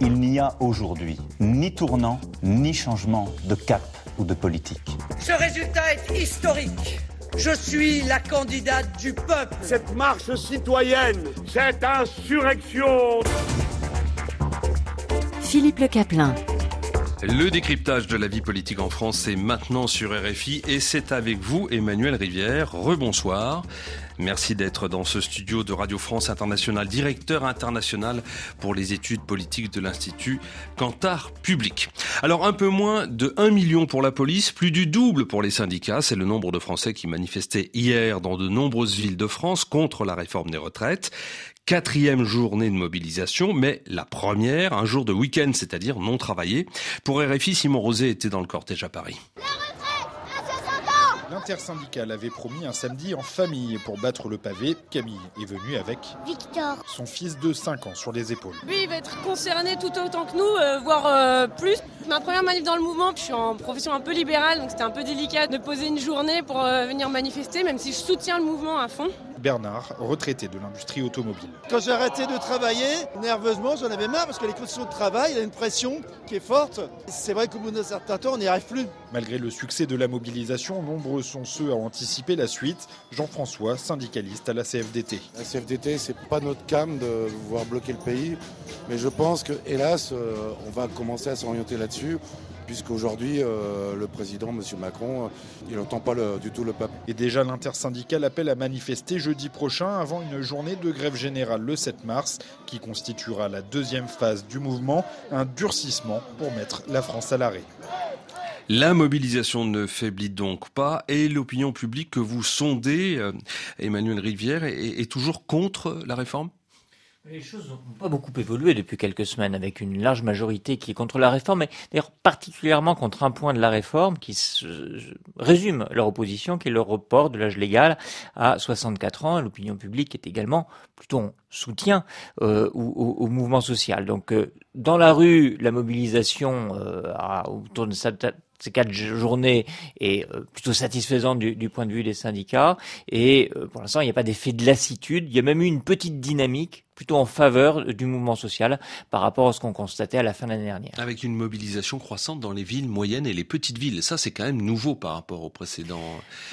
[0.00, 3.82] Il n'y a aujourd'hui ni tournant, ni changement de cap
[4.16, 4.96] ou de politique.
[5.18, 7.00] Ce résultat est historique.
[7.36, 9.56] Je suis la candidate du peuple.
[9.62, 13.20] Cette marche citoyenne, cette insurrection.
[15.40, 16.34] Philippe Le Caplin.
[17.22, 21.38] Le décryptage de la vie politique en France est maintenant sur RFI et c'est avec
[21.40, 22.70] vous Emmanuel Rivière.
[22.70, 23.64] Rebonsoir.
[24.18, 28.22] Merci d'être dans ce studio de Radio France International, directeur international
[28.60, 30.40] pour les études politiques de l'Institut
[30.76, 31.88] Cantar Public.
[32.22, 35.50] Alors un peu moins de 1 million pour la police, plus du double pour les
[35.50, 39.64] syndicats, c'est le nombre de Français qui manifestaient hier dans de nombreuses villes de France
[39.64, 41.12] contre la réforme des retraites
[41.68, 46.64] quatrième journée de mobilisation, mais la première, un jour de week-end, c'est-à-dire non travaillé.
[47.04, 49.18] Pour RFI, Simon Rosé était dans le cortège à Paris.
[51.30, 54.76] L'intersyndicale avait promis un samedi en famille pour battre le pavé.
[54.90, 58.54] Camille est venue avec Victor, son fils de 5 ans sur les épaules.
[58.66, 61.76] Lui, il va être concerné tout autant que nous, euh, voire euh, plus.
[62.08, 64.84] Ma première manif dans le mouvement, je suis en profession un peu libérale, donc c'était
[64.84, 68.38] un peu délicat de poser une journée pour euh, venir manifester, même si je soutiens
[68.38, 69.08] le mouvement à fond.
[69.38, 71.50] Bernard, retraité de l'industrie automobile.
[71.70, 72.86] Quand j'ai arrêté de travailler,
[73.22, 76.00] nerveusement, j'en avais marre parce que les conditions de travail, il y a une pression
[76.26, 76.80] qui est forte.
[77.06, 78.86] C'est vrai qu'au bout d'un certain temps, on n'y arrive plus.
[79.12, 82.88] Malgré le succès de la mobilisation, nombreux sont ceux à anticiper la suite.
[83.10, 85.20] Jean-François, syndicaliste à la CFDT.
[85.36, 88.36] La CFDT, c'est pas notre cam de voir bloquer le pays,
[88.88, 92.18] mais je pense que, hélas, euh, on va commencer à s'orienter là-dessus
[92.68, 94.60] puisqu'aujourd'hui, euh, le président, M.
[94.78, 95.28] Macron, euh,
[95.70, 96.92] il n'entend pas le, du tout le peuple.
[97.08, 101.76] Et déjà, l'intersyndical appelle à manifester jeudi prochain avant une journée de grève générale le
[101.76, 105.02] 7 mars, qui constituera la deuxième phase du mouvement,
[105.32, 107.64] un durcissement pour mettre la France à l'arrêt.
[108.68, 113.32] La mobilisation ne faiblit donc pas et l'opinion publique que vous sondez, euh,
[113.78, 116.50] Emmanuel Rivière, est, est toujours contre la réforme?
[117.30, 120.94] Les choses n'ont pas beaucoup évolué depuis quelques semaines, avec une large majorité qui est
[120.94, 124.36] contre la réforme, mais d'ailleurs particulièrement contre un point de la réforme qui
[125.36, 127.98] résume leur opposition, qui est le report de l'âge légal
[128.34, 129.40] à 64 ans.
[129.40, 132.04] L'opinion publique est également plutôt en soutien
[132.40, 134.04] euh, au, au, mouvement social.
[134.04, 137.12] Donc euh, dans la rue, la mobilisation euh,
[137.46, 139.66] autour de ces quatre journées
[140.00, 142.76] est euh, plutôt satisfaisante du, du, point de vue des syndicats.
[143.10, 145.26] Et euh, pour l'instant, il n'y a pas d'effet de lassitude.
[145.28, 148.80] Il y a même eu une petite dynamique plutôt en faveur du mouvement social
[149.12, 150.90] par rapport à ce qu'on constatait à la fin de l'année dernière.
[150.98, 154.02] Avec une mobilisation croissante dans les villes moyennes et les petites villes.
[154.02, 156.00] Ça, c'est quand même nouveau par rapport au précédent.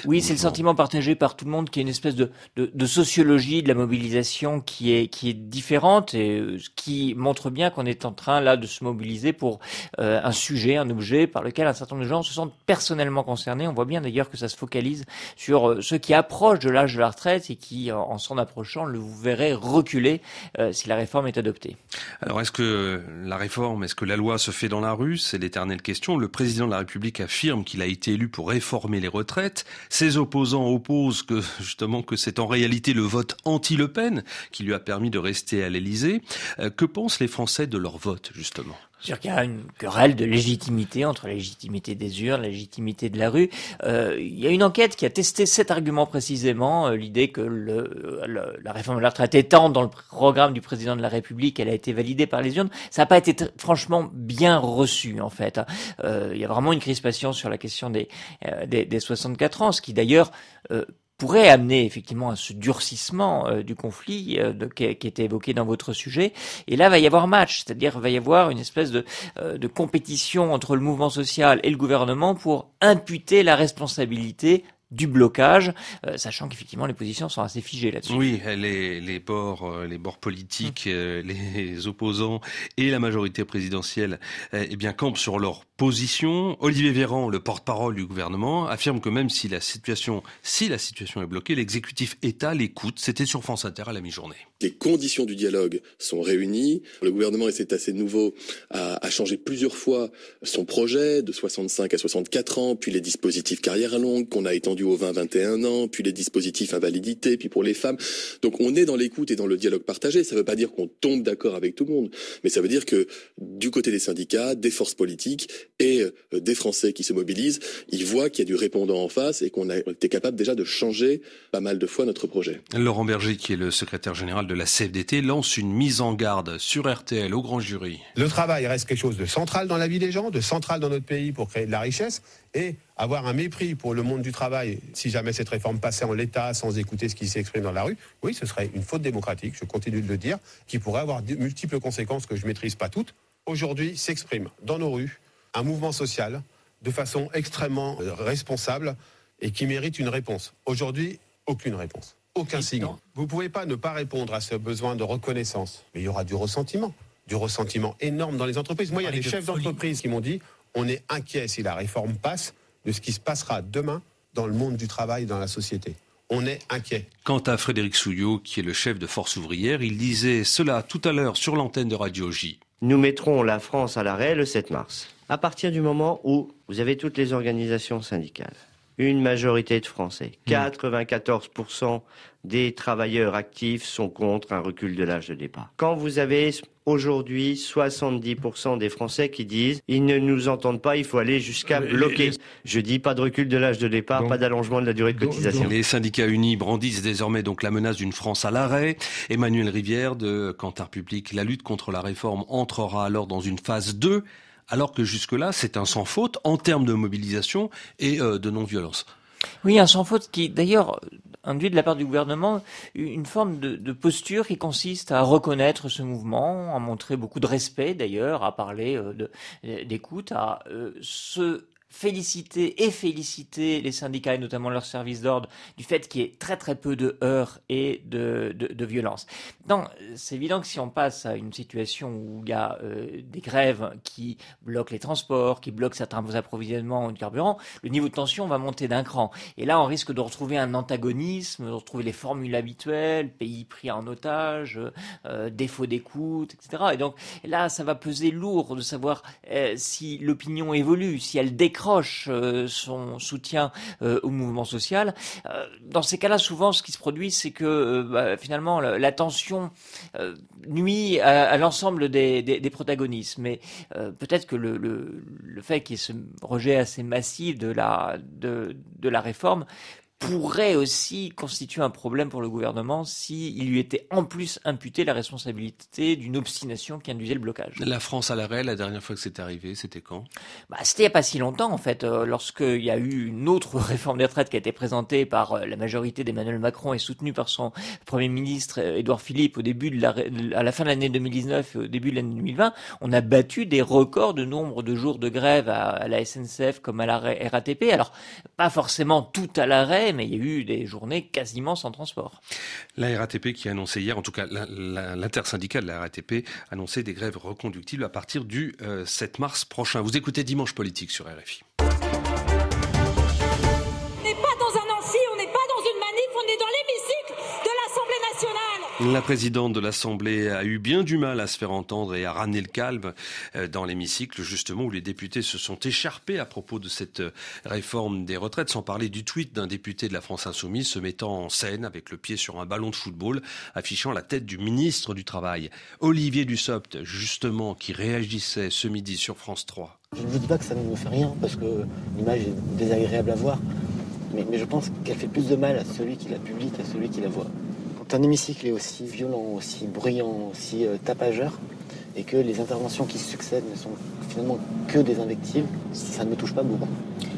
[0.04, 2.70] Oui, c'est le sentiment partagé par tout le monde qui est une espèce de, de,
[2.72, 7.70] de sociologie de la mobilisation qui est, qui est différente et euh, qui montre bien
[7.70, 9.58] qu'on est en train là de se mobiliser pour
[9.98, 13.24] euh, un sujet, un objet par lequel un certain nombre de gens se sentent personnellement
[13.24, 13.66] concernés.
[13.66, 16.94] On voit bien d'ailleurs que ça se focalise sur euh, ceux qui approchent de l'âge
[16.94, 20.22] de la retraite et qui, en s'en approchant, le vous verrez reculer
[20.58, 21.76] euh, si la réforme est adoptée.
[22.20, 25.18] Alors est-ce que la réforme, est-ce que la loi se fait dans la rue?
[25.18, 26.16] C'est l'éternelle question.
[26.16, 29.64] Le président de la République affirme qu'il a été élu pour réformer les retraites.
[29.88, 34.74] Ses opposants opposent que justement que c'est en réalité le vote anti-Le Pen qui lui
[34.74, 36.22] a permis de rester à l'Élysée.
[36.58, 38.76] Euh, que pensent les Français de leur vote justement?
[39.00, 43.10] C'est-à-dire qu'il y a une querelle de légitimité entre la légitimité des urnes, la légitimité
[43.10, 43.50] de la rue.
[43.84, 47.40] Euh, il y a une enquête qui a testé cet argument précisément, euh, l'idée que
[47.40, 51.08] le, le, la réforme de la retraite étant dans le programme du président de la
[51.08, 52.70] République, elle a été validée par les urnes.
[52.90, 55.60] Ça n'a pas été franchement bien reçu en fait.
[56.02, 58.08] Euh, il y a vraiment une crispation sur la question des,
[58.46, 60.30] euh, des, des 64 ans, ce qui d'ailleurs
[60.70, 60.84] euh,
[61.18, 65.92] pourrait amener effectivement à ce durcissement euh, du conflit euh, qui, était évoqué dans votre
[65.92, 66.32] sujet.
[66.66, 69.04] Et là, va y avoir match, c'est-à-dire va y avoir une espèce de,
[69.38, 75.06] euh, de compétition entre le mouvement social et le gouvernement pour imputer la responsabilité du
[75.06, 75.72] blocage,
[76.06, 78.12] euh, sachant qu'effectivement les positions sont assez figées là-dessus.
[78.12, 81.22] Oui, les, les bords, euh, les bords politiques, euh,
[81.56, 82.40] les opposants
[82.76, 84.20] et la majorité présidentielle,
[84.52, 86.56] eh bien campent sur leur position.
[86.60, 91.22] Olivier Véran, le porte-parole du gouvernement, affirme que même si la situation, si la situation
[91.22, 92.98] est bloquée, l'exécutif État l'écoute.
[92.98, 94.36] C'était sur France Inter à la mi-journée.
[94.62, 96.82] Les conditions du dialogue sont réunies.
[97.02, 98.34] Le gouvernement, et c'est assez nouveau,
[98.70, 100.10] a, a changé plusieurs fois
[100.42, 104.84] son projet de 65 à 64 ans, puis les dispositifs carrière longue qu'on a étendu
[104.84, 107.96] aux 20-21 ans, puis les dispositifs invalidité, puis pour les femmes.
[108.42, 110.24] Donc on est dans l'écoute et dans le dialogue partagé.
[110.24, 112.10] Ça ne veut pas dire qu'on tombe d'accord avec tout le monde,
[112.44, 113.06] mais ça veut dire que
[113.38, 118.04] du côté des syndicats, des forces politiques et euh, des Français qui se mobilisent, ils
[118.04, 120.64] voient qu'il y a du répondant en face et qu'on a été capable déjà de
[120.64, 122.60] changer pas mal de fois notre projet.
[122.74, 126.58] Laurent Berger, qui est le secrétaire général de la CFDT, lance une mise en garde
[126.58, 127.98] sur RTL au grand jury.
[128.16, 130.88] Le travail reste quelque chose de central dans la vie des gens, de central dans
[130.88, 132.22] notre pays pour créer de la richesse
[132.56, 134.80] et avoir un mépris pour le monde du travail.
[134.94, 137.98] Si jamais cette réforme passait en l'état sans écouter ce qui s'exprime dans la rue,
[138.22, 141.34] oui, ce serait une faute démocratique, je continue de le dire, qui pourrait avoir de
[141.34, 143.14] multiples conséquences que je ne maîtrise pas toutes,
[143.44, 145.20] aujourd'hui s'exprime dans nos rues
[145.52, 146.42] un mouvement social
[146.82, 148.96] de façon extrêmement euh, responsable
[149.40, 150.54] et qui mérite une réponse.
[150.64, 152.86] Aujourd'hui, aucune réponse, aucun signe.
[153.14, 156.08] Vous ne pouvez pas ne pas répondre à ce besoin de reconnaissance, mais il y
[156.08, 156.94] aura du ressentiment,
[157.26, 158.92] du ressentiment énorme dans les entreprises.
[158.92, 160.40] Moi, il y a des chefs d'entreprise qui m'ont dit
[160.76, 164.02] on est inquiet si la réforme passe de ce qui se passera demain
[164.34, 165.96] dans le monde du travail, dans la société.
[166.28, 167.06] On est inquiet.
[167.24, 171.00] Quant à Frédéric Souillot, qui est le chef de Force ouvrière, il disait cela tout
[171.04, 172.60] à l'heure sur l'antenne de Radio J.
[172.82, 175.08] Nous mettrons la France à l'arrêt le 7 mars.
[175.28, 178.54] À partir du moment où vous avez toutes les organisations syndicales,
[178.98, 182.00] une majorité de Français, 94%
[182.44, 185.72] des travailleurs actifs sont contre un recul de l'âge de départ.
[185.76, 186.52] Quand vous avez
[186.86, 191.80] aujourd'hui 70% des Français qui disent ils ne nous entendent pas, il faut aller jusqu'à
[191.80, 192.30] bloquer.
[192.64, 195.18] Je dis pas de recul de l'âge de départ, pas d'allongement de la durée de
[195.18, 195.68] cotisation.
[195.68, 198.96] Les syndicats unis brandissent désormais donc la menace d'une France à l'arrêt.
[199.28, 203.96] Emmanuel Rivière de Cantar Public, la lutte contre la réforme entrera alors dans une phase
[203.96, 204.22] 2
[204.68, 209.06] alors que jusque-là, c'est un sans faute en termes de mobilisation et euh, de non-violence.
[209.64, 211.00] Oui, un sans faute qui, d'ailleurs,
[211.44, 212.62] induit de la part du gouvernement
[212.94, 217.94] une forme de, posture qui consiste à reconnaître ce mouvement, à montrer beaucoup de respect
[217.94, 224.70] d'ailleurs, à parler euh, d'écoute, à euh, se féliciter et féliciter les syndicats et notamment
[224.70, 228.54] leurs services d'ordre du fait qu'il y ait très très peu de heurts et de,
[228.56, 229.26] de, violence.
[230.14, 233.40] C'est évident que si on passe à une situation où il y a euh, des
[233.40, 238.46] grèves qui bloquent les transports, qui bloquent certains approvisionnements de carburant, le niveau de tension
[238.46, 239.30] va monter d'un cran.
[239.56, 243.90] Et là, on risque de retrouver un antagonisme, de retrouver les formules habituelles, pays pris
[243.90, 244.80] en otage,
[245.26, 246.84] euh, défaut d'écoute, etc.
[246.94, 251.56] Et donc là, ça va peser lourd de savoir euh, si l'opinion évolue, si elle
[251.76, 253.70] décroche euh, son soutien
[254.00, 255.14] euh, au mouvement social.
[255.44, 259.70] Euh, dans ces cas-là, souvent, ce qui se produit, c'est que bah, finalement, la, tension
[260.66, 263.38] nuit à, l'ensemble des, protagonistes.
[263.38, 265.22] Mais peut-être que le,
[265.62, 266.12] fait qu'il y ait ce
[266.42, 269.66] rejet assez massif de la, de la réforme
[270.18, 275.12] pourrait aussi constituer un problème pour le gouvernement s'il lui était en plus imputé la
[275.12, 277.74] responsabilité d'une obstination qui induisait le blocage.
[277.80, 280.24] La France à l'arrêt, la dernière fois que c'est arrivé, c'était quand?
[280.70, 283.26] Bah, C'était il n'y a pas si longtemps en fait, euh, lorsqu'il y a eu
[283.26, 286.94] une autre réforme des retraites qui a été présentée par euh, la majorité d'Emmanuel Macron
[286.94, 287.72] et soutenue par son
[288.06, 290.14] Premier ministre euh, Édouard Philippe au début de la,
[290.58, 292.72] à la fin de l'année 2019 et au début de l'année 2020,
[293.02, 296.80] on a battu des records de nombre de jours de grève à, à la SNCF
[296.80, 297.84] comme à la RATP.
[297.92, 298.12] Alors,
[298.56, 302.40] pas forcément tout à l'arrêt, mais il y a eu des journées quasiment sans transport.
[302.96, 307.02] La RATP qui a annoncé hier, en tout cas l'intersyndical de la RATP, a annoncé
[307.02, 310.00] des grèves reconductibles à partir du 7 euh, mars prochain.
[310.00, 311.62] Vous écoutez Dimanche Politique sur RFI.
[319.00, 322.32] La présidente de l'Assemblée a eu bien du mal à se faire entendre et à
[322.32, 323.12] ramener le calme
[323.54, 327.30] euh, dans l'hémicycle, justement, où les députés se sont écharpés à propos de cette euh,
[327.66, 331.44] réforme des retraites, sans parler du tweet d'un député de la France Insoumise se mettant
[331.44, 333.42] en scène avec le pied sur un ballon de football,
[333.74, 335.68] affichant la tête du ministre du Travail.
[336.00, 340.00] Olivier Dussopt, justement, qui réagissait ce midi sur France 3.
[340.16, 341.84] Je ne vous dis pas que ça ne me fait rien, parce que
[342.16, 343.58] l'image est désagréable à voir,
[344.32, 346.84] mais, mais je pense qu'elle fait plus de mal à celui qui la publie qu'à
[346.84, 347.46] celui qui la voit
[348.12, 351.58] un hémicycle est aussi violent, aussi bruyant, aussi euh, tapageur,
[352.14, 353.90] et que les interventions qui succèdent ne sont
[354.28, 356.88] finalement que des invectives, ça ne me touche pas beaucoup.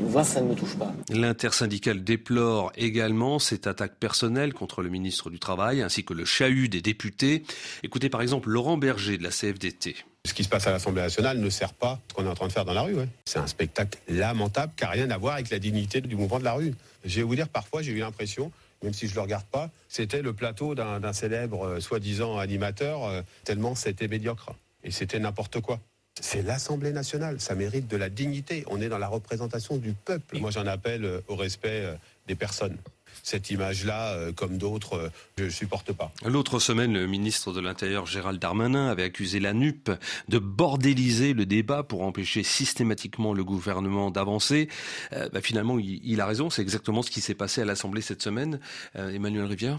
[0.03, 0.93] Voir, ça ne me touche pas.
[1.11, 6.69] L'intersyndicale déplore également cette attaque personnelle contre le ministre du Travail, ainsi que le chahut
[6.69, 7.43] des députés.
[7.83, 9.97] Écoutez par exemple Laurent Berger de la CFDT.
[10.25, 12.47] Ce qui se passe à l'Assemblée nationale ne sert pas ce qu'on est en train
[12.47, 12.97] de faire dans la rue.
[13.25, 16.45] C'est un spectacle lamentable qui n'a rien à voir avec la dignité du mouvement de
[16.45, 16.75] la rue.
[17.05, 19.71] Je vais vous dire, parfois, j'ai eu l'impression même si je ne le regarde pas,
[19.89, 24.53] c'était le plateau d'un célèbre euh, soi-disant animateur, euh, tellement c'était médiocre.
[24.85, 25.81] Et c'était n'importe quoi.
[26.21, 28.65] C'est l'Assemblée nationale, ça mérite de la dignité.
[28.69, 30.39] On est dans la représentation du peuple.
[30.39, 31.85] Moi, j'en appelle euh, au respect
[32.27, 32.77] des personnes
[33.23, 35.09] cette image-là, euh, comme d'autres, euh,
[35.39, 36.13] je ne supporte pas.
[36.25, 39.91] L'autre semaine, le ministre de l'Intérieur Gérald Darmanin avait accusé la NUP
[40.29, 44.69] de bordéliser le débat pour empêcher systématiquement le gouvernement d'avancer.
[45.13, 48.23] Euh, bah, finalement, il, a raison, c'est exactement ce qui s'est passé à l'Assemblée cette
[48.23, 48.61] semaine.
[48.95, 49.79] Emmanuel Rivière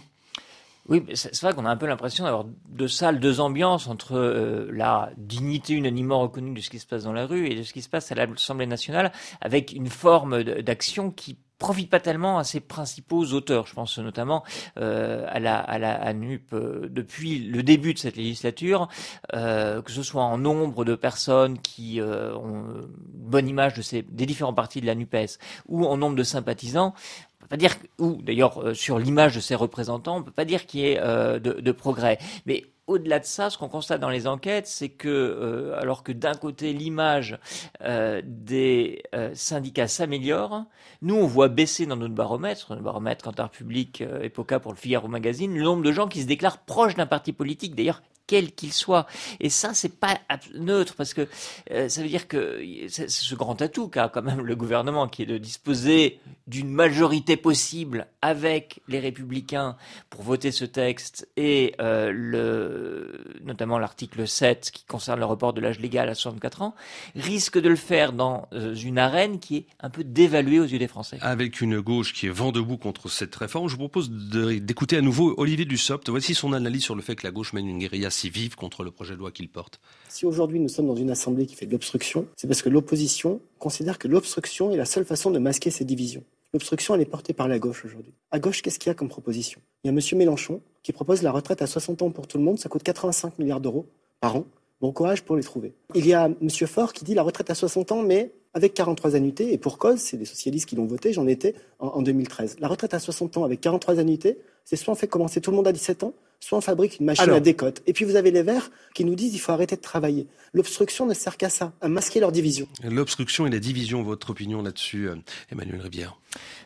[0.87, 5.11] oui, c'est vrai qu'on a un peu l'impression d'avoir deux salles, deux ambiances entre la
[5.17, 7.83] dignité unanimement reconnue de ce qui se passe dans la rue et de ce qui
[7.83, 12.61] se passe à l'Assemblée nationale, avec une forme d'action qui profite pas tellement à ses
[12.61, 13.67] principaux auteurs.
[13.67, 14.43] Je pense notamment
[14.79, 18.87] euh, à la à la NUP euh, depuis le début de cette législature,
[19.35, 24.01] euh, que ce soit en nombre de personnes qui ont une bonne image de ces
[24.01, 25.37] des différents partis de la NUPES
[25.67, 26.93] ou en nombre de sympathisants.
[27.39, 30.65] On peut pas dire ou d'ailleurs sur l'image de ses représentants, on peut pas dire
[30.65, 32.19] qu'il y ait de, de progrès.
[32.45, 36.11] Mais au-delà de ça, ce qu'on constate dans les enquêtes, c'est que, euh, alors que
[36.11, 37.37] d'un côté l'image
[37.83, 40.65] euh, des euh, syndicats s'améliore,
[41.03, 45.07] nous on voit baisser dans notre baromètre, le baromètre Cantar Public, Epoca pour le Figaro
[45.07, 47.75] Magazine, le nombre de gens qui se déclarent proches d'un parti politique.
[47.75, 49.07] D'ailleurs, quel qu'il soit.
[49.39, 50.19] Et ça, c'est pas
[50.53, 51.27] neutre parce que
[51.71, 55.23] euh, ça veut dire que c'est ce grand atout qu'a quand même le gouvernement qui
[55.23, 59.77] est de disposer d'une majorité possible avec les républicains
[60.11, 63.07] pour voter ce texte et euh,
[63.43, 66.75] notamment l'article 7 qui concerne le report de l'âge légal à 64 ans,
[67.15, 70.77] risque de le faire dans euh, une arène qui est un peu dévaluée aux yeux
[70.77, 71.17] des Français.
[71.21, 75.01] Avec une gauche qui est vent debout contre cette réforme, je vous propose d'écouter à
[75.01, 76.09] nouveau Olivier Dussopt.
[76.09, 78.83] Voici son analyse sur le fait que la gauche mène une guérilla si vive contre
[78.83, 81.65] le projet de loi qu'il porte Si aujourd'hui nous sommes dans une assemblée qui fait
[81.65, 85.71] de l'obstruction, c'est parce que l'opposition considère que l'obstruction est la seule façon de masquer
[85.71, 86.23] ses divisions.
[86.51, 88.13] L'obstruction, elle est portée par la gauche aujourd'hui.
[88.31, 89.61] À gauche, qu'est-ce qu'il y a comme proposition?
[89.83, 90.17] Il y a M.
[90.17, 93.39] Mélenchon qui propose la retraite à 60 ans pour tout le monde, ça coûte 85
[93.39, 93.85] milliards d'euros
[94.19, 94.45] par an.
[94.81, 95.73] Bon courage pour les trouver.
[95.95, 96.49] Il y a M.
[96.49, 99.99] Faure qui dit la retraite à 60 ans, mais avec 43 annuités, et pour cause,
[99.99, 102.57] c'est les socialistes qui l'ont voté, j'en étais en 2013.
[102.59, 105.57] La retraite à 60 ans avec 43 annuités, c'est soit on fait commencer tout le
[105.57, 107.81] monde à 17 ans, soit on fabrique une machine à décote.
[107.87, 110.27] Et puis vous avez les Verts qui nous disent qu'il faut arrêter de travailler.
[110.53, 112.67] L'obstruction ne sert qu'à ça, à masquer leur division.
[112.83, 115.15] L'obstruction et la division, votre opinion là-dessus, euh,
[115.51, 116.19] Emmanuel Rivière?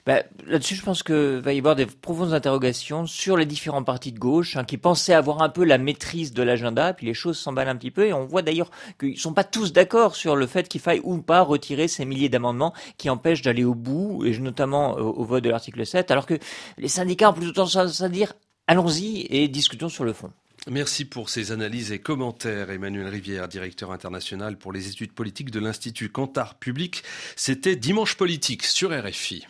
[0.05, 4.11] Ben, Là-dessus, je pense qu'il va y avoir des profondes interrogations sur les différents partis
[4.11, 7.37] de gauche hein, qui pensaient avoir un peu la maîtrise de l'agenda, puis les choses
[7.37, 10.35] s'emballent un petit peu, et on voit d'ailleurs qu'ils ne sont pas tous d'accord sur
[10.35, 14.25] le fait qu'il faille ou pas retirer ces milliers d'amendements qui empêchent d'aller au bout,
[14.25, 16.35] et notamment au, au vote de l'article 7, alors que
[16.77, 18.33] les syndicats ont plutôt tendance à dire
[18.67, 20.31] allons-y et discutons sur le fond.
[20.69, 25.59] Merci pour ces analyses et commentaires, Emmanuel Rivière, directeur international pour les études politiques de
[25.59, 27.03] l'Institut Cantar Public.
[27.35, 29.41] C'était Dimanche Politique sur RFI.